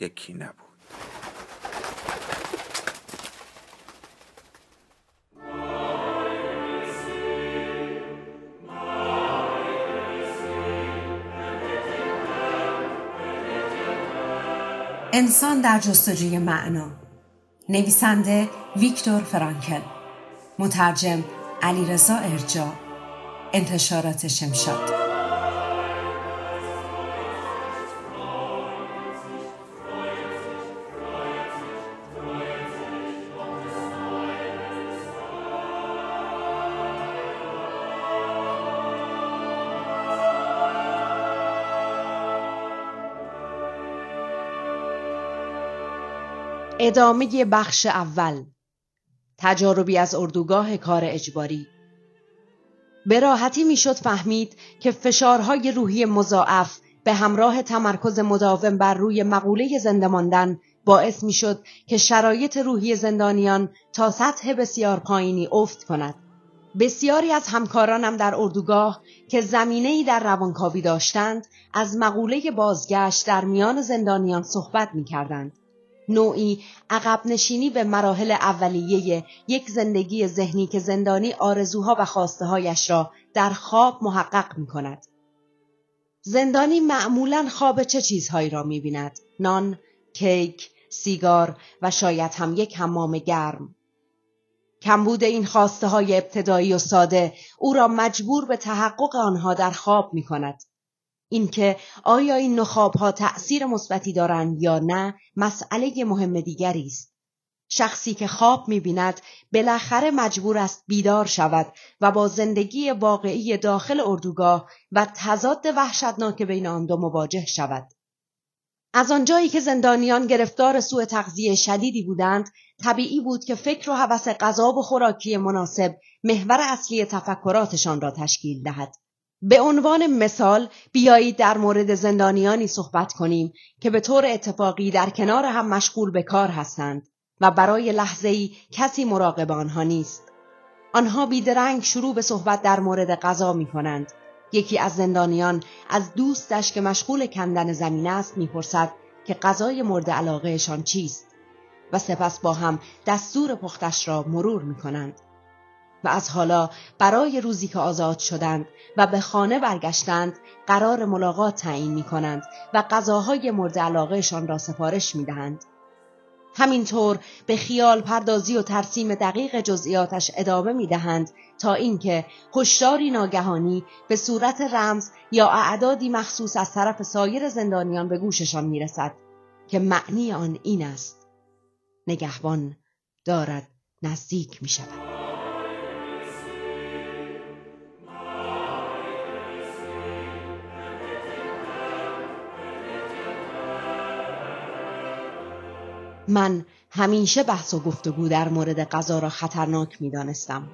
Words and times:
یکی 0.00 0.32
نبود. 0.32 0.56
انسان 15.14 15.60
در 15.60 15.78
جستجوی 15.78 16.38
معنا. 16.38 16.90
نویسنده 17.68 18.48
ویکتور 18.76 19.20
فرانکل. 19.22 19.80
مترجم 20.58 21.24
علیرضا 21.62 22.14
ارجا. 22.16 22.72
انتشارات 23.52 24.28
شمشاد. 24.28 25.01
ادامه 46.84 47.44
بخش 47.44 47.86
اول. 47.86 48.44
تجاربی 49.38 49.98
از 49.98 50.14
اردوگاه 50.14 50.76
کار 50.76 51.02
اجباری. 51.04 51.66
به 53.06 53.20
راحتی 53.20 53.64
می‌شد 53.64 53.92
فهمید 53.92 54.56
که 54.80 54.90
فشارهای 54.90 55.72
روحی 55.72 56.04
مضاعف 56.04 56.78
به 57.04 57.12
همراه 57.12 57.62
تمرکز 57.62 58.18
مداوم 58.18 58.78
بر 58.78 58.94
روی 58.94 59.22
مقوله 59.22 59.78
زنده 59.78 60.06
ماندن 60.06 60.60
باعث 60.84 61.22
می‌شد 61.22 61.64
که 61.86 61.96
شرایط 61.96 62.56
روحی 62.56 62.96
زندانیان 62.96 63.68
تا 63.92 64.10
سطح 64.10 64.52
بسیار 64.52 64.98
پایینی 64.98 65.48
افت 65.52 65.84
کند. 65.84 66.14
بسیاری 66.80 67.32
از 67.32 67.48
همکارانم 67.48 68.16
در 68.16 68.34
اردوگاه 68.34 69.02
که 69.28 69.40
زمینه‌ای 69.40 70.04
در 70.04 70.20
روانکاوی 70.20 70.82
داشتند 70.82 71.46
از 71.74 71.96
مقوله 71.96 72.50
بازگشت 72.50 73.26
در 73.26 73.44
میان 73.44 73.82
زندانیان 73.82 74.42
صحبت 74.42 74.90
می 74.94 75.04
کردند. 75.04 75.58
نوعی 76.08 76.64
عقب 76.90 77.20
نشینی 77.24 77.70
به 77.70 77.84
مراحل 77.84 78.30
اولیه 78.30 79.24
یک 79.48 79.70
زندگی 79.70 80.26
ذهنی 80.26 80.66
که 80.66 80.78
زندانی 80.78 81.32
آرزوها 81.32 81.96
و 81.98 82.04
خواسته 82.04 82.44
هایش 82.44 82.90
را 82.90 83.10
در 83.34 83.50
خواب 83.50 83.98
محقق 84.02 84.58
می 84.58 84.66
کند. 84.66 85.06
زندانی 86.22 86.80
معمولا 86.80 87.48
خواب 87.50 87.82
چه 87.82 88.02
چیزهایی 88.02 88.50
را 88.50 88.62
می 88.62 88.80
بیند؟ 88.80 89.18
نان، 89.40 89.78
کیک، 90.14 90.70
سیگار 90.90 91.56
و 91.82 91.90
شاید 91.90 92.34
هم 92.34 92.54
یک 92.56 92.76
حمام 92.76 93.18
گرم. 93.18 93.74
کمبود 94.82 95.24
این 95.24 95.46
خواسته 95.46 95.86
های 95.86 96.16
ابتدایی 96.16 96.74
و 96.74 96.78
ساده 96.78 97.32
او 97.58 97.72
را 97.72 97.88
مجبور 97.88 98.44
به 98.44 98.56
تحقق 98.56 99.16
آنها 99.16 99.54
در 99.54 99.70
خواب 99.70 100.14
می 100.14 100.24
کند. 100.24 100.62
اینکه 101.32 101.76
آیا 102.04 102.34
این 102.34 102.60
نخاب 102.60 102.96
ها 102.96 103.12
تأثیر 103.12 103.66
مثبتی 103.66 104.12
دارند 104.12 104.62
یا 104.62 104.78
نه 104.78 105.14
مسئله 105.36 106.04
مهم 106.04 106.40
دیگری 106.40 106.86
است. 106.86 107.12
شخصی 107.68 108.14
که 108.14 108.26
خواب 108.26 108.68
می‌بیند 108.68 109.20
بالاخره 109.52 110.10
مجبور 110.10 110.58
است 110.58 110.84
بیدار 110.86 111.26
شود 111.26 111.66
و 112.00 112.10
با 112.10 112.28
زندگی 112.28 112.90
واقعی 112.90 113.56
داخل 113.56 114.00
اردوگاه 114.00 114.70
و 114.92 115.06
تضاد 115.16 115.66
وحشتناک 115.76 116.42
بین 116.42 116.66
آن 116.66 116.86
دو 116.86 116.96
مواجه 116.96 117.46
شود. 117.46 117.88
از 118.94 119.10
آنجایی 119.10 119.48
که 119.48 119.60
زندانیان 119.60 120.26
گرفتار 120.26 120.80
سوء 120.80 121.04
تغذیه 121.04 121.54
شدیدی 121.54 122.02
بودند 122.02 122.50
طبیعی 122.82 123.20
بود 123.20 123.44
که 123.44 123.54
فکر 123.54 123.90
و 123.90 123.94
هوس 123.94 124.28
غذا 124.28 124.72
و 124.72 124.82
خوراکی 124.82 125.36
مناسب 125.36 125.96
محور 126.24 126.58
اصلی 126.60 127.04
تفکراتشان 127.04 128.00
را 128.00 128.10
تشکیل 128.10 128.62
دهد. 128.62 129.01
به 129.44 129.60
عنوان 129.60 130.06
مثال 130.06 130.68
بیایید 130.92 131.36
در 131.36 131.58
مورد 131.58 131.94
زندانیانی 131.94 132.66
صحبت 132.66 133.12
کنیم 133.12 133.52
که 133.80 133.90
به 133.90 134.00
طور 134.00 134.26
اتفاقی 134.26 134.90
در 134.90 135.10
کنار 135.10 135.44
هم 135.44 135.68
مشغول 135.68 136.10
به 136.10 136.22
کار 136.22 136.48
هستند 136.48 137.08
و 137.40 137.50
برای 137.50 137.92
لحظه 137.92 138.28
ای 138.28 138.50
کسی 138.70 139.04
مراقب 139.04 139.52
آنها 139.52 139.82
نیست. 139.82 140.22
آنها 140.94 141.26
بیدرنگ 141.26 141.82
شروع 141.82 142.14
به 142.14 142.22
صحبت 142.22 142.62
در 142.62 142.80
مورد 142.80 143.20
غذا 143.20 143.52
می 143.52 143.66
کنند. 143.66 144.12
یکی 144.52 144.78
از 144.78 144.92
زندانیان 144.96 145.62
از 145.90 146.14
دوستش 146.14 146.72
که 146.72 146.80
مشغول 146.80 147.26
کندن 147.26 147.72
زمین 147.72 148.06
است 148.06 148.38
می‌پرسد 148.38 148.92
که 149.24 149.34
غذای 149.34 149.82
مورد 149.82 150.10
علاقهشان 150.10 150.82
چیست 150.82 151.26
و 151.92 151.98
سپس 151.98 152.40
با 152.40 152.52
هم 152.52 152.78
دستور 153.06 153.54
پختش 153.54 154.08
را 154.08 154.24
مرور 154.28 154.62
می 154.62 154.74
کنند. 154.74 155.20
و 156.04 156.08
از 156.08 156.30
حالا 156.30 156.70
برای 156.98 157.40
روزی 157.40 157.68
که 157.68 157.78
آزاد 157.78 158.18
شدند 158.18 158.66
و 158.96 159.06
به 159.06 159.20
خانه 159.20 159.58
برگشتند 159.58 160.38
قرار 160.66 161.04
ملاقات 161.04 161.56
تعیین 161.56 161.94
می 161.94 162.02
کنند 162.02 162.42
و 162.74 162.84
غذاهای 162.90 163.50
مورد 163.50 163.78
علاقهشان 163.78 164.48
را 164.48 164.58
سفارش 164.58 165.16
می 165.16 165.24
دهند. 165.24 165.64
همینطور 166.54 167.18
به 167.46 167.56
خیال 167.56 168.00
پردازی 168.00 168.56
و 168.56 168.62
ترسیم 168.62 169.14
دقیق 169.14 169.60
جزئیاتش 169.60 170.30
ادامه 170.36 170.72
می 170.72 170.86
دهند 170.86 171.30
تا 171.58 171.74
اینکه 171.74 172.26
هشداری 172.56 173.10
ناگهانی 173.10 173.84
به 174.08 174.16
صورت 174.16 174.60
رمز 174.60 175.10
یا 175.32 175.48
اعدادی 175.48 176.08
مخصوص 176.08 176.56
از 176.56 176.72
طرف 176.72 177.02
سایر 177.02 177.48
زندانیان 177.48 178.08
به 178.08 178.18
گوششان 178.18 178.64
می 178.64 178.80
رسد 178.80 179.12
که 179.68 179.78
معنی 179.78 180.32
آن 180.32 180.58
این 180.62 180.84
است 180.84 181.26
نگهبان 182.06 182.76
دارد 183.24 183.68
نزدیک 184.02 184.62
می 184.62 184.68
شود. 184.68 185.11
من 196.28 196.66
همیشه 196.90 197.42
بحث 197.42 197.74
و 197.74 197.80
گفتگو 197.80 198.28
در 198.28 198.48
مورد 198.48 198.88
غذا 198.88 199.18
را 199.18 199.28
خطرناک 199.28 200.02
می 200.02 200.10
دانستم. 200.10 200.68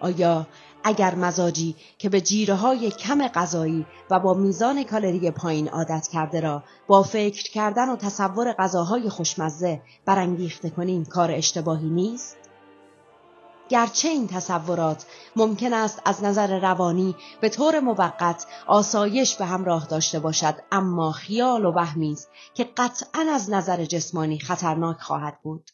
آیا 0.00 0.46
اگر 0.84 1.14
مزاجی 1.14 1.76
که 1.98 2.08
به 2.08 2.20
جیره 2.20 2.54
های 2.54 2.90
کم 2.90 3.28
غذایی 3.28 3.86
و 4.10 4.20
با 4.20 4.34
میزان 4.34 4.84
کالری 4.84 5.30
پایین 5.30 5.68
عادت 5.68 6.08
کرده 6.12 6.40
را 6.40 6.62
با 6.86 7.02
فکر 7.02 7.50
کردن 7.50 7.88
و 7.88 7.96
تصور 7.96 8.52
غذاهای 8.52 9.08
خوشمزه 9.08 9.82
برانگیخته 10.04 10.70
کنیم 10.70 11.04
کار 11.04 11.30
اشتباهی 11.30 11.90
نیست؟ 11.90 12.41
گرچه 13.68 14.08
این 14.08 14.26
تصورات 14.26 15.06
ممکن 15.36 15.72
است 15.72 16.02
از 16.04 16.24
نظر 16.24 16.60
روانی 16.60 17.16
به 17.40 17.48
طور 17.48 17.80
موقت 17.80 18.46
آسایش 18.66 19.36
به 19.36 19.44
همراه 19.44 19.86
داشته 19.86 20.18
باشد 20.18 20.54
اما 20.72 21.12
خیال 21.12 21.64
و 21.64 21.72
وهمی 21.72 22.12
است 22.12 22.30
که 22.54 22.64
قطعا 22.64 23.26
از 23.32 23.50
نظر 23.50 23.84
جسمانی 23.84 24.38
خطرناک 24.38 25.00
خواهد 25.00 25.38
بود. 25.42 25.70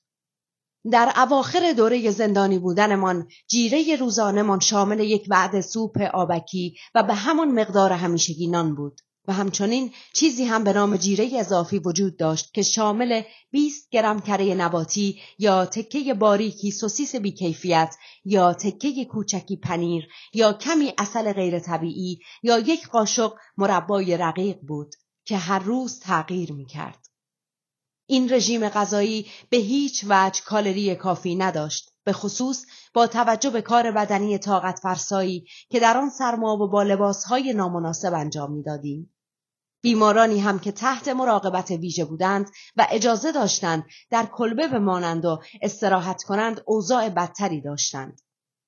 در 0.90 1.12
اواخر 1.16 1.72
دوره 1.72 2.10
زندانی 2.10 2.58
بودنمان 2.58 3.28
جیره 3.48 3.96
روزانمان 3.96 4.60
شامل 4.60 5.00
یک 5.00 5.26
وعده 5.30 5.60
سوپ 5.60 6.00
آبکی 6.14 6.76
و 6.94 7.02
به 7.02 7.14
همان 7.14 7.60
مقدار 7.60 7.92
همیشگی 7.92 8.46
نان 8.46 8.74
بود. 8.74 9.00
و 9.28 9.32
همچنین 9.32 9.92
چیزی 10.12 10.44
هم 10.44 10.64
به 10.64 10.72
نام 10.72 10.96
جیره 10.96 11.30
اضافی 11.38 11.78
وجود 11.78 12.16
داشت 12.16 12.54
که 12.54 12.62
شامل 12.62 13.22
20 13.50 13.90
گرم 13.90 14.20
کره 14.20 14.54
نباتی 14.54 15.20
یا 15.38 15.64
تکه 15.64 16.14
باریکی 16.14 16.70
سوسیس 16.70 17.16
بیکیفیت 17.16 17.96
یا 18.24 18.54
تکه 18.54 19.04
کوچکی 19.04 19.56
پنیر 19.56 20.08
یا 20.34 20.52
کمی 20.52 20.92
اصل 20.98 21.32
غیر 21.32 21.58
طبیعی 21.58 22.20
یا 22.42 22.58
یک 22.58 22.88
قاشق 22.88 23.34
مربای 23.56 24.16
رقیق 24.16 24.58
بود 24.60 24.94
که 25.24 25.36
هر 25.36 25.58
روز 25.58 26.00
تغییر 26.00 26.52
می 26.52 26.66
کرد. 26.66 27.06
این 28.06 28.32
رژیم 28.32 28.68
غذایی 28.68 29.26
به 29.50 29.56
هیچ 29.56 30.04
وجه 30.08 30.42
کالری 30.42 30.94
کافی 30.94 31.36
نداشت 31.36 31.90
به 32.04 32.12
خصوص 32.12 32.66
با 32.94 33.06
توجه 33.06 33.50
به 33.50 33.62
کار 33.62 33.90
بدنی 33.90 34.38
طاقت 34.38 34.78
فرسایی 34.78 35.46
که 35.70 35.80
در 35.80 35.98
آن 35.98 36.10
سرما 36.10 36.56
و 36.56 36.68
با 36.68 36.82
لباسهای 36.82 37.52
نامناسب 37.52 38.14
انجام 38.14 38.52
می‌دادیم. 38.52 39.14
بیمارانی 39.80 40.40
هم 40.40 40.58
که 40.58 40.72
تحت 40.72 41.08
مراقبت 41.08 41.70
ویژه 41.70 42.04
بودند 42.04 42.50
و 42.76 42.86
اجازه 42.90 43.32
داشتند 43.32 43.84
در 44.10 44.26
کلبه 44.26 44.68
بمانند 44.68 45.24
و 45.24 45.42
استراحت 45.62 46.22
کنند 46.22 46.62
اوضاع 46.66 47.08
بدتری 47.08 47.60
داشتند. 47.60 48.20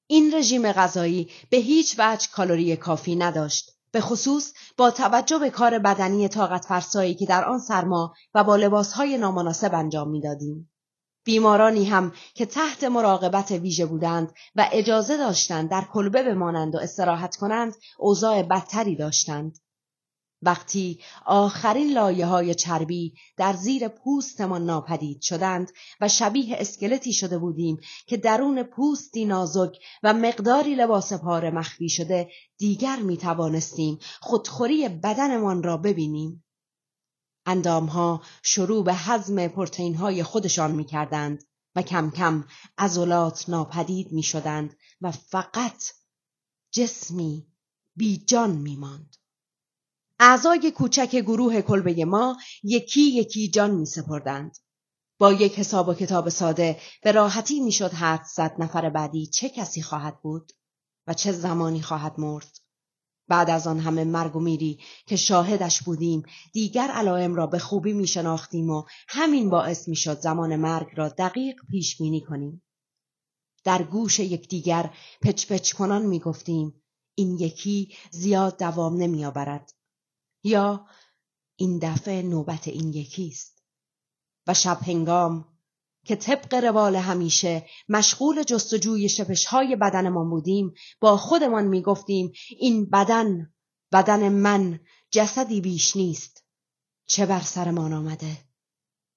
این 0.06 0.34
رژیم 0.34 0.72
غذایی 0.72 1.30
به 1.50 1.56
هیچ 1.56 1.94
وجه 1.98 2.28
کالری 2.32 2.76
کافی 2.76 3.16
نداشت. 3.16 3.70
به 3.92 4.00
خصوص 4.00 4.52
با 4.76 4.90
توجه 4.90 5.38
به 5.38 5.50
کار 5.50 5.78
بدنی 5.78 6.28
طاقت 6.28 6.64
فرسایی 6.64 7.14
که 7.14 7.26
در 7.26 7.44
آن 7.44 7.58
سرما 7.58 8.14
و 8.34 8.44
با 8.44 8.56
لباسهای 8.56 9.18
نامناسب 9.18 9.74
انجام 9.74 10.10
می‌دادیم. 10.10 10.70
بیمارانی 11.24 11.84
هم 11.84 12.12
که 12.34 12.46
تحت 12.46 12.84
مراقبت 12.84 13.50
ویژه 13.50 13.86
بودند 13.86 14.32
و 14.56 14.68
اجازه 14.72 15.16
داشتند 15.16 15.70
در 15.70 15.84
کلبه 15.92 16.22
بمانند 16.22 16.74
و 16.74 16.78
استراحت 16.78 17.36
کنند 17.36 17.74
اوضاع 17.98 18.42
بدتری 18.42 18.96
داشتند. 18.96 19.58
وقتی 20.42 21.00
آخرین 21.26 21.92
لایه 21.92 22.26
های 22.26 22.54
چربی 22.54 23.14
در 23.37 23.52
زیر 23.52 23.88
پوستمان 23.88 24.64
ناپدید 24.64 25.20
شدند 25.20 25.72
و 26.00 26.08
شبیه 26.08 26.56
اسکلتی 26.58 27.12
شده 27.12 27.38
بودیم 27.38 27.81
که 28.06 28.16
درون 28.16 28.62
پوستی 28.62 29.25
نازک 29.25 29.78
و 30.02 30.14
مقداری 30.14 30.75
لباس 30.75 31.12
پاره 31.12 31.50
مخفی 31.50 31.88
شده 31.88 32.31
دیگر 32.58 32.96
می 32.96 33.16
توانستیم 33.16 33.98
خودخوری 34.20 34.88
بدنمان 34.88 35.62
را 35.62 35.76
ببینیم. 35.76 36.44
اندامها 37.46 38.22
شروع 38.42 38.84
به 38.84 38.94
هضم 38.94 39.48
پروتئین 39.48 39.94
های 39.94 40.22
خودشان 40.22 40.70
می 40.70 40.84
کردند 40.84 41.44
و 41.75 41.82
کم 41.82 42.10
کم 42.10 42.44
عضلات 42.78 43.48
ناپدید 43.48 44.12
می 44.12 44.22
شدند 44.22 44.76
و 45.00 45.10
فقط 45.10 45.84
جسمی 46.72 47.46
بیجان 47.96 48.50
می 48.50 48.76
ماند. 48.76 49.19
اعضای 50.22 50.70
کوچک 50.70 51.17
گروه 51.17 51.62
کلبه 51.62 52.05
ما 52.05 52.37
یکی 52.62 53.00
یکی 53.00 53.50
جان 53.50 53.70
می 53.70 53.87
سپردند. 53.87 54.56
با 55.19 55.32
یک 55.32 55.58
حساب 55.58 55.88
و 55.88 55.94
کتاب 55.94 56.28
ساده 56.28 56.81
به 57.02 57.12
راحتی 57.12 57.61
می‌شد 57.61 57.93
حد 57.93 58.25
زد 58.34 58.55
نفر 58.58 58.90
بعدی 58.90 59.26
چه 59.26 59.49
کسی 59.49 59.82
خواهد 59.82 60.22
بود 60.22 60.52
و 61.06 61.14
چه 61.14 61.32
زمانی 61.32 61.82
خواهد 61.82 62.20
مرد. 62.20 62.58
بعد 63.28 63.50
از 63.50 63.67
آن 63.67 63.81
همه 63.81 64.05
مرگ 64.05 64.37
و 64.37 64.40
میری 64.40 64.81
که 65.06 65.17
شاهدش 65.17 65.82
بودیم 65.82 66.23
دیگر 66.52 66.88
علائم 66.88 67.34
را 67.34 67.46
به 67.46 67.58
خوبی 67.58 67.93
می 67.93 68.06
شناختیم 68.06 68.70
و 68.70 68.84
همین 69.08 69.50
باعث 69.50 69.88
می 69.88 69.96
شد 69.96 70.20
زمان 70.20 70.56
مرگ 70.56 70.88
را 70.96 71.08
دقیق 71.08 71.56
پیش 71.70 71.99
بینی 71.99 72.20
کنیم. 72.20 72.62
در 73.64 73.82
گوش 73.82 74.19
یکدیگر 74.19 74.94
پچ 75.23 75.46
پچ 75.46 75.73
کنان 75.73 76.06
می 76.06 76.19
گفتیم 76.19 76.82
این 77.14 77.38
یکی 77.38 77.94
زیاد 78.11 78.58
دوام 78.58 78.96
نمی 78.96 79.25
آورد. 79.25 79.79
یا 80.42 80.87
این 81.56 81.78
دفعه 81.78 82.22
نوبت 82.22 82.69
این 82.69 82.92
یکیست. 82.92 83.62
و 84.46 84.54
شب 84.54 84.78
هنگام 84.82 85.44
که 86.04 86.16
طبق 86.16 86.54
روال 86.54 86.96
همیشه 86.96 87.66
مشغول 87.88 88.42
جستجوی 88.42 89.08
شپشهای 89.08 89.76
بدنمان 89.76 90.31
بودیم 90.31 90.75
با 91.00 91.16
خودمان 91.16 91.66
می‌گفتیم 91.66 92.32
این 92.58 92.90
بدن 92.90 93.54
بدن 93.92 94.28
من 94.28 94.81
جسدی 95.10 95.60
بیش 95.60 95.96
نیست. 95.96 96.44
چه 97.06 97.26
بر 97.26 97.40
سرمان 97.40 97.92
آمده؟ 97.92 98.38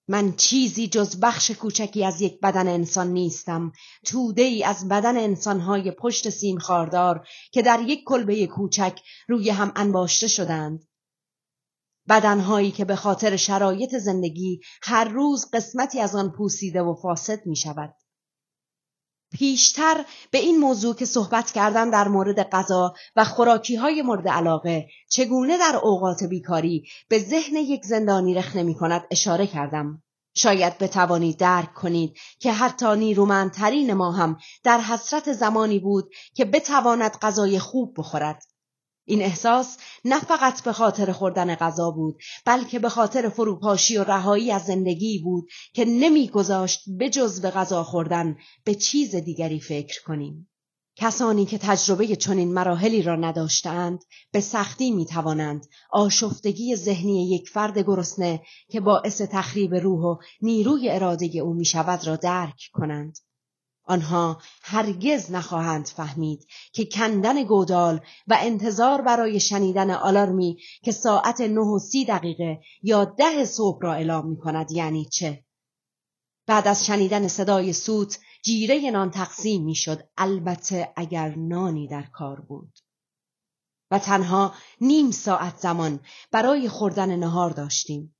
من 0.08 0.36
چیزی 0.36 0.88
جز 0.88 1.20
بخش 1.20 1.52
کوچکی 1.52 2.06
از 2.06 2.22
یک 2.22 2.40
بدن 2.40 2.68
انسان 2.68 3.08
نیستم. 3.08 3.72
توده 4.06 4.42
ای 4.42 4.64
از 4.64 4.88
بدن 4.88 5.18
انسانهای 5.18 5.92
پشت 5.92 6.30
سیم 6.30 6.58
خاردار 6.58 7.28
که 7.52 7.62
در 7.62 7.82
یک 7.88 8.04
کلبه 8.06 8.48
کوچک 8.48 9.00
روی 9.28 9.50
هم 9.50 9.72
انباشته 9.76 10.28
شدند. 10.28 10.88
بدنهایی 12.10 12.72
که 12.72 12.86
به 12.86 12.96
خاطر 12.96 13.36
شرایط 13.36 13.96
زندگی 13.96 14.60
هر 14.82 15.04
روز 15.04 15.50
قسمتی 15.54 16.00
از 16.00 16.16
آن 16.16 16.32
پوسیده 16.32 16.82
و 16.82 16.96
فاسد 16.96 17.46
می 17.46 17.56
شود. 17.56 17.96
پیشتر 19.34 20.06
به 20.32 20.38
این 20.38 20.58
موضوع 20.58 20.96
که 20.96 21.06
صحبت 21.06 21.52
کردم 21.52 21.92
در 21.92 22.08
مورد 22.08 22.50
غذا 22.50 22.94
و 23.16 23.24
خوراکی 23.24 23.76
های 23.76 24.02
مورد 24.02 24.28
علاقه 24.28 24.88
چگونه 25.10 25.58
در 25.58 25.80
اوقات 25.84 26.24
بیکاری 26.24 26.84
به 27.10 27.20
ذهن 27.20 27.56
یک 27.56 27.86
زندانی 27.86 28.34
رخ 28.34 28.56
نمی 28.56 28.76
کند 28.76 29.08
اشاره 29.12 29.48
کردم. 29.48 30.04
شاید 30.36 30.78
بتوانید 30.78 31.38
درک 31.38 31.74
کنید 31.74 32.18
که 32.40 32.54
حتی 32.54 32.96
نیرومندترین 32.96 33.94
ما 33.94 34.12
هم 34.12 34.38
در 34.64 34.80
حسرت 34.80 35.34
زمانی 35.34 35.80
بود 35.80 36.10
که 36.34 36.46
بتواند 36.46 37.12
غذای 37.22 37.60
خوب 37.60 37.94
بخورد. 37.98 38.44
این 39.06 39.22
احساس 39.22 39.78
نه 40.06 40.20
فقط 40.20 40.64
به 40.64 40.74
خاطر 40.74 41.12
خوردن 41.12 41.56
غذا 41.56 41.92
بود 41.92 42.16
بلکه 42.46 42.80
به 42.80 42.90
خاطر 42.90 43.30
فروپاشی 43.30 43.98
و 43.98 44.04
رهایی 44.04 44.52
از 44.52 44.66
زندگی 44.66 45.20
بود 45.20 45.50
که 45.74 45.86
نمیگذاشت 45.86 46.80
به 46.88 47.10
جز 47.10 47.42
به 47.42 47.52
غذا 47.52 47.84
خوردن 47.84 48.38
به 48.64 48.76
چیز 48.76 49.16
دیگری 49.16 49.60
فکر 49.60 50.04
کنیم 50.04 50.50
کسانی 50.96 51.46
که 51.46 51.58
تجربه 51.58 52.16
چنین 52.16 52.54
مراحلی 52.54 53.02
را 53.02 53.16
نداشتند 53.16 54.04
به 54.32 54.40
سختی 54.40 54.92
می 54.92 55.06
توانند 55.06 55.66
آشفتگی 55.92 56.76
ذهنی 56.76 57.30
یک 57.30 57.50
فرد 57.50 57.80
گرسنه 57.80 58.42
که 58.70 58.80
باعث 58.80 59.22
تخریب 59.22 59.76
روح 59.76 60.06
و 60.06 60.18
نیروی 60.42 60.90
اراده 60.90 61.40
او 61.40 61.54
می 61.54 61.66
شود 61.66 62.08
را 62.08 62.16
درک 62.16 62.62
کنند. 62.74 63.18
آنها 63.86 64.42
هرگز 64.62 65.32
نخواهند 65.32 65.88
فهمید 65.88 66.48
که 66.74 66.86
کندن 66.86 67.44
گودال 67.44 68.02
و 68.28 68.38
انتظار 68.40 69.02
برای 69.02 69.40
شنیدن 69.40 69.92
آلارمی 69.92 70.58
که 70.84 70.92
ساعت 70.92 71.42
نه 71.42 71.62
و 71.62 71.80
سی 71.80 72.06
دقیقه 72.06 72.60
یا 72.84 73.06
ده 73.06 73.46
صبح 73.46 73.82
را 73.82 73.94
اعلام 73.94 74.30
می 74.30 74.38
کند 74.38 74.72
یعنی 74.72 75.06
چه؟ 75.06 75.46
بعد 76.48 76.68
از 76.68 76.86
شنیدن 76.86 77.28
صدای 77.28 77.74
سوت 77.74 78.20
جیره 78.44 78.92
نان 78.92 79.12
تقسیم 79.12 79.64
می 79.64 79.76
شد 79.76 80.10
البته 80.18 80.94
اگر 80.96 81.36
نانی 81.36 81.88
در 81.88 82.04
کار 82.04 82.42
بود 82.42 82.80
و 83.92 84.00
تنها 84.00 84.54
نیم 84.82 85.12
ساعت 85.12 85.58
زمان 85.58 86.00
برای 86.32 86.70
خوردن 86.70 87.16
نهار 87.16 87.50
داشتیم 87.50 88.16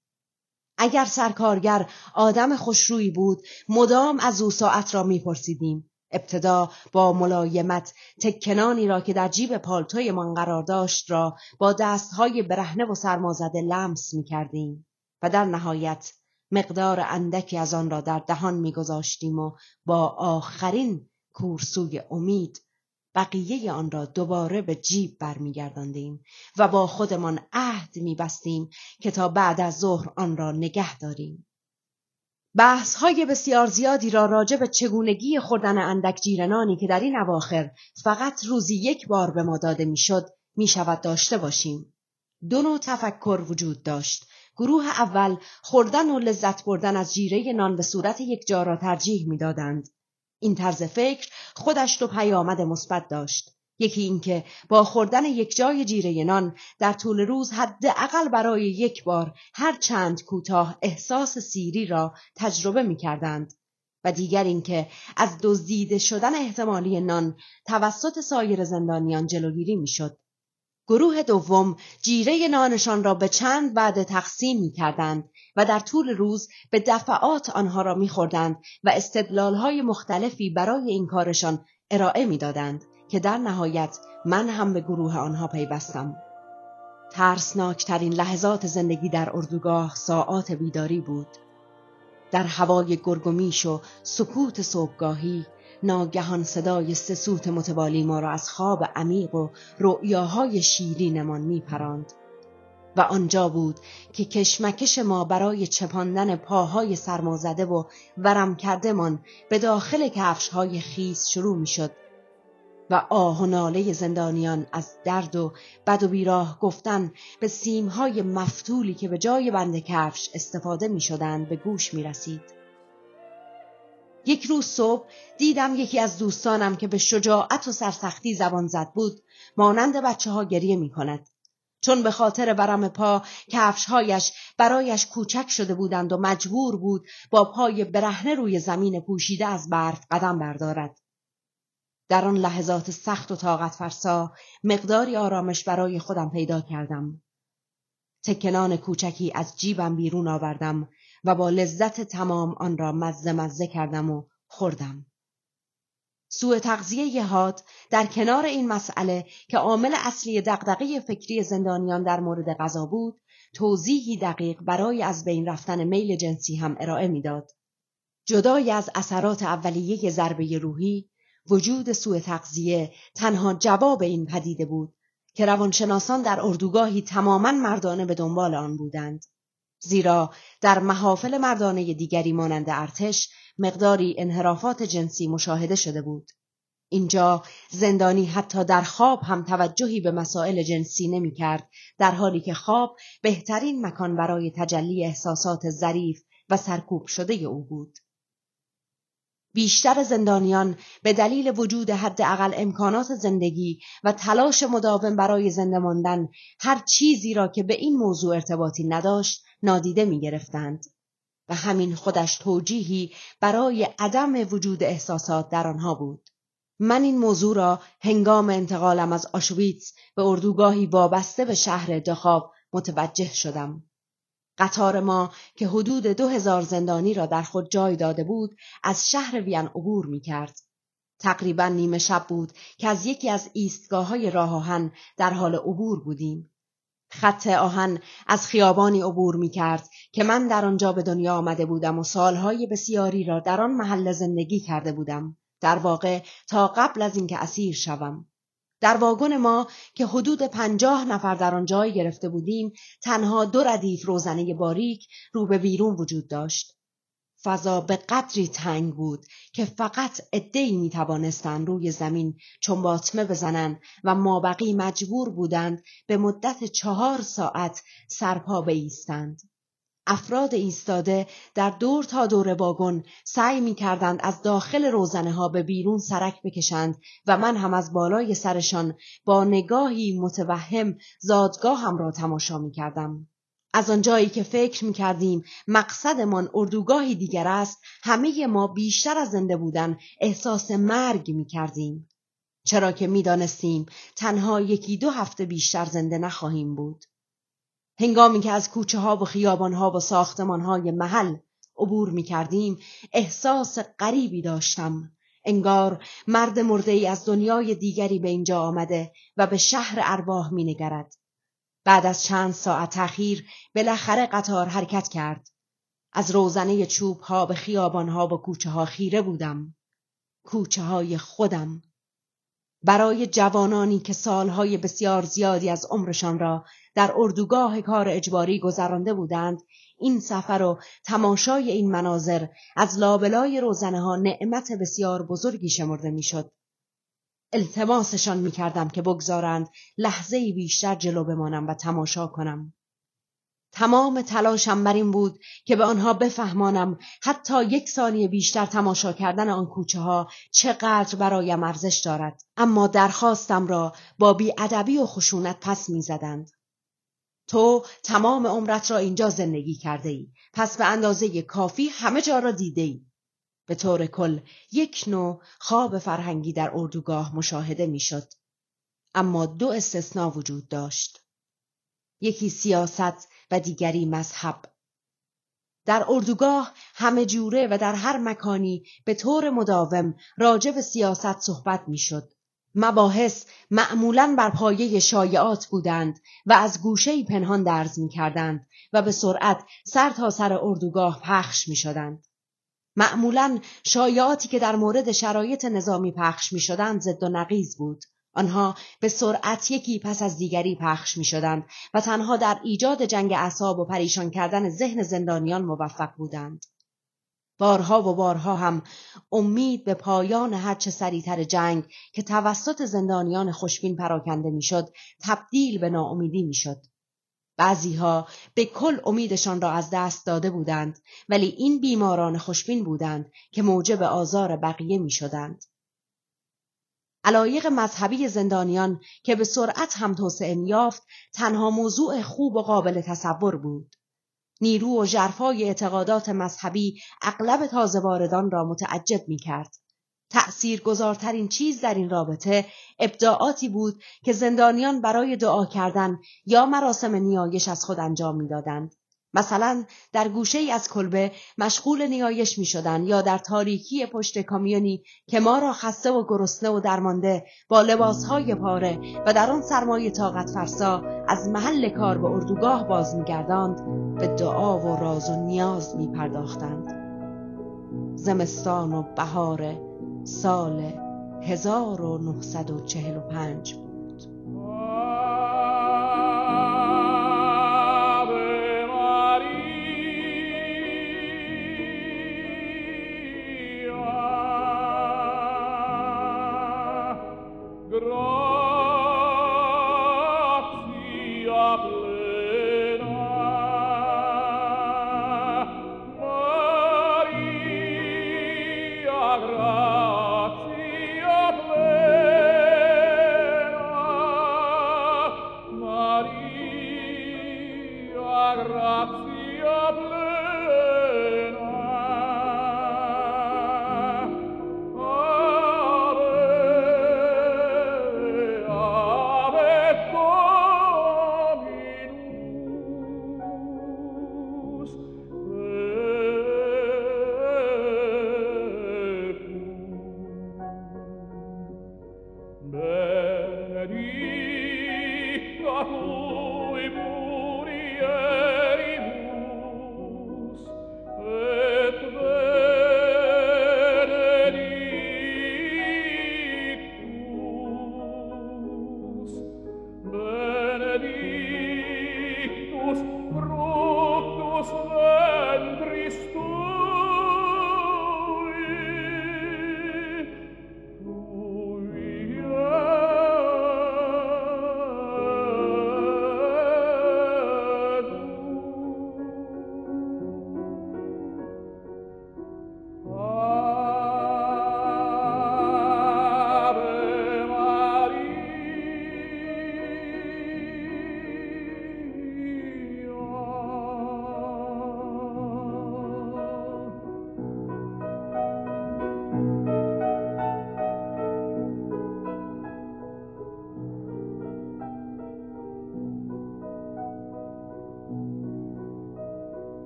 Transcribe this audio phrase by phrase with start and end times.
[0.78, 5.90] اگر سرکارگر آدم خوشرویی بود مدام از او ساعت را میپرسیدیم.
[6.14, 12.86] ابتدا با ملایمت تکنانی را که در جیب پالتویمان قرار داشت را با دستهای برهنه
[12.86, 14.88] و سرمازده لمس می‌کردیم
[15.22, 16.14] و در نهایت
[16.52, 19.52] مقدار اندکی از آن را در دهان میگذاشتیم و
[19.86, 22.62] با آخرین کورسوی امید
[23.16, 26.24] بقیه آن را دوباره به جیب برمیگرداندیم
[26.58, 28.70] و با خودمان عهد میبستیم
[29.02, 31.48] که تا بعد از ظهر آن را نگه داریم.
[32.56, 37.72] بحث های بسیار زیادی را راجع به چگونگی خوردن اندک جیرنانی که در این اواخر
[38.04, 41.94] فقط روزی یک بار به ما داده می‌شد می شود داشته باشیم.
[42.50, 44.28] دو نوع تفکر وجود داشت.
[44.58, 49.28] گروه اول خوردن و لذت بردن از جیره نان به صورت یک جا را ترجیح
[49.30, 49.90] می‌دادند
[50.44, 56.24] این طرز فکر خودش رو پیامد مثبت داشت یکی اینکه با خوردن یک جای جیره
[56.24, 62.84] نان در طول روز حداقل برای یک بار هر چند کوتاه احساس سیری را تجربه
[62.84, 63.54] می کردند
[64.04, 70.18] و دیگر اینکه از دزدیده شدن احتمالی نان توسط سایر زندانیان جلوگیری می‌شد.
[70.88, 76.48] گروه دوم جیره نانشان را به چند بعد تقسیم می کردند و در طول روز
[76.72, 83.38] به دفعات آنها را میخوردند و استدلالهای مختلفی برای این کارشان ارائه می‌دادند که در
[83.38, 86.16] نهایت من هم به گروه آنها پیوستم.
[87.12, 91.28] ترسناکترین لحظات زندگی در اردوگاه ساعات بیداری بود.
[92.32, 95.46] در هوای گرگومیش و سکوت صبحگاهی
[95.84, 99.50] ناگهان صدای سسوت متوالی ما را از خواب عمیق و
[99.80, 102.14] رؤیاهای شیرینمان میپراند
[102.98, 103.80] و آنجا بود
[104.14, 107.84] که کشمکش ما برای چپاندن پاهای سرمازده و
[108.18, 111.92] ورم کردمان به داخل کفشهای خیس شروع می‌شد
[112.90, 115.54] و آه و ناله زندانیان از درد و
[115.88, 121.02] بد و بیراه گفتن به سیمهای مفتولی که به جای بند کفش استفاده می
[121.50, 122.63] به گوش می رسید.
[124.26, 129.24] یک روز صبح دیدم یکی از دوستانم که به شجاعت و سرسختی زبان زد بود
[129.58, 131.30] مانند بچه ها گریه می کند.
[131.82, 137.84] چون به خاطر ورم پا کفشهایش برایش کوچک شده بودند و مجبور بود با پای
[137.84, 141.00] برهنه روی زمین پوشیده از برف قدم بردارد.
[142.10, 147.22] در آن لحظات سخت و طاقت فرسا مقداری آرامش برای خودم پیدا کردم.
[148.24, 150.90] تکنان کوچکی از جیبم بیرون آوردم
[151.24, 155.06] و با لذت تمام آن را مزه مزه کردم و خوردم.
[156.28, 162.58] سوء تغذیه هاد در کنار این مسئله که عامل اصلی دقدقه فکری زندانیان در مورد
[162.58, 163.22] غذا بود
[163.54, 167.52] توضیحی دقیق برای از بین رفتن میل جنسی هم ارائه می‌داد.
[168.26, 171.10] جدای از اثرات اولیه ضربه روحی
[171.50, 174.94] وجود سوء تغذیه تنها جواب این پدیده بود
[175.34, 179.26] که روانشناسان در اردوگاهی تماما مردانه به دنبال آن بودند
[179.84, 186.32] زیرا در محافل مردانه دیگری مانند ارتش مقداری انحرافات جنسی مشاهده شده بود.
[186.90, 192.54] اینجا زندانی حتی در خواب هم توجهی به مسائل جنسی نمی کرد در حالی که
[192.54, 197.98] خواب بهترین مکان برای تجلی احساسات ظریف و سرکوب شده او بود.
[199.54, 206.28] بیشتر زندانیان به دلیل وجود حداقل امکانات زندگی و تلاش مداوم برای زنده ماندن
[206.60, 210.86] هر چیزی را که به این موضوع ارتباطی نداشت نادیده می گرفتند
[211.50, 216.30] و همین خودش توجیهی برای عدم وجود احساسات در آنها بود.
[216.80, 223.34] من این موضوع را هنگام انتقالم از آشویتس به اردوگاهی وابسته به شهر دخاب متوجه
[223.34, 223.84] شدم.
[224.58, 229.42] قطار ما که حدود دو هزار زندانی را در خود جای داده بود از شهر
[229.42, 230.60] وین عبور می کرد.
[231.20, 236.04] تقریبا نیمه شب بود که از یکی از ایستگاه های راه آهن در حال عبور
[236.04, 236.53] بودیم.
[237.20, 242.00] خط آهن از خیابانی عبور می کرد که من در آنجا به دنیا آمده بودم
[242.00, 245.38] و سالهای بسیاری را در آن محل زندگی کرده بودم.
[245.62, 248.28] در واقع تا قبل از اینکه اسیر شوم.
[248.82, 254.06] در واگن ما که حدود پنجاه نفر در آن جای گرفته بودیم تنها دو ردیف
[254.06, 256.74] روزنه باریک رو به بیرون وجود داشت
[257.44, 264.16] فضا به قدری تنگ بود که فقط عدهای می توانستند روی زمین چنباتمه بزنند و
[264.16, 269.42] مابقی مجبور بودند به مدت چهار ساعت سرپا بایستند.
[270.08, 275.64] افراد ایستاده در دور تا دور واگن سعی می کردند از داخل روزنه ها به
[275.64, 276.98] بیرون سرک بکشند
[277.28, 278.94] و من هم از بالای سرشان
[279.26, 283.28] با نگاهی متوهم زادگاهم را تماشا می کردم.
[283.74, 289.58] از آنجایی که فکر می کردیم مقصدمان اردوگاهی دیگر است همه ما بیشتر از زنده
[289.58, 292.10] بودن احساس مرگ می کردیم.
[292.66, 297.06] چرا که می دانستیم تنها یکی دو هفته بیشتر زنده نخواهیم بود.
[298.00, 301.36] هنگامی که از کوچه ها و خیابان ها و ساختمان های محل
[301.78, 302.78] عبور می کردیم
[303.14, 305.12] احساس غریبی داشتم
[305.46, 310.64] انگار مرد مرده ای از دنیای دیگری به اینجا آمده و به شهر ارواح می
[310.64, 311.16] نگرد.
[311.86, 315.50] بعد از چند ساعت تأخیر بالاخره قطار حرکت کرد.
[316.14, 319.76] از روزنه چوب ها به خیابان ها و کوچه ها خیره بودم.
[320.46, 321.82] کوچه های خودم.
[322.84, 329.62] برای جوانانی که سالهای بسیار زیادی از عمرشان را در اردوگاه کار اجباری گذرانده بودند
[329.98, 336.52] این سفر و تماشای این مناظر از لابلای روزنه ها نعمت بسیار بزرگی شمرده می‌شد.
[337.54, 342.74] التماسشان می کردم که بگذارند لحظه بیشتر جلو بمانم و تماشا کنم.
[343.72, 349.50] تمام تلاشم بر این بود که به آنها بفهمانم حتی یک ثانیه بیشتر تماشا کردن
[349.50, 352.42] آن کوچه ها چقدر برایم ارزش دارد.
[352.58, 356.52] اما درخواستم را با بیادبی و خشونت پس می‌زدند.
[357.48, 362.52] تو تمام عمرت را اینجا زندگی کرده ای پس به اندازه کافی همه جا را
[362.52, 363.02] دیده ای
[363.66, 364.40] به طور کل
[364.72, 368.34] یک نوع خواب فرهنگی در اردوگاه مشاهده می‌شد.
[369.16, 371.20] اما دو استثنا وجود داشت.
[372.22, 374.62] یکی سیاست و دیگری مذهب.
[375.86, 381.84] در اردوگاه همه جوره و در هر مکانی به طور مداوم راجع به سیاست صحبت
[381.88, 382.34] می‌شد.
[382.76, 389.12] مباحث معمولا بر پایه شایعات بودند و از گوشه پنهان درز می کردند و به
[389.12, 392.28] سرعت سر تا سر اردوگاه پخش می شدند.
[392.96, 398.04] معمولا شایعاتی که در مورد شرایط نظامی پخش می شدند ضد و نقیز بود.
[398.34, 403.34] آنها به سرعت یکی پس از دیگری پخش می شدند و تنها در ایجاد جنگ
[403.34, 406.66] اعصاب و پریشان کردن ذهن زندانیان موفق بودند.
[407.60, 408.84] بارها و بارها هم
[409.32, 411.84] امید به پایان هرچه سریعتر جنگ
[412.14, 414.90] که توسط زندانیان خوشبین پراکنده می‌شد
[415.24, 416.82] تبدیل به ناامیدی می‌شد
[417.58, 423.62] بعضیها به کل امیدشان را از دست داده بودند ولی این بیماران خوشبین بودند که
[423.62, 425.64] موجب آزار بقیه می شدند.
[427.24, 433.56] علایق مذهبی زندانیان که به سرعت هم توسعه یافت تنها موضوع خوب و قابل تصور
[433.56, 433.96] بود.
[434.62, 439.76] نیرو و ژرفای اعتقادات مذهبی اغلب تازه واردان را متعجب می کرد.
[440.34, 442.66] تأثیر گذارترین چیز در این رابطه
[443.00, 448.96] ابداعاتی بود که زندانیان برای دعا کردن یا مراسم نیایش از خود انجام می‌دادند.
[449.34, 455.04] مثلا در گوشه ای از کلبه مشغول نیایش می شدن یا در تاریکی پشت کامیونی
[455.28, 460.12] که ما را خسته و گرسنه و درمانده با لباسهای پاره و در آن سرمایه
[460.12, 463.86] طاقت فرسا از محل کار به اردوگاه باز میگرداند
[464.16, 467.04] به دعا و راز و نیاز می پرداختند.
[468.16, 469.93] زمستان و بهار
[470.24, 470.80] سال
[471.42, 473.83] 1945
[535.76, 536.23] Oh.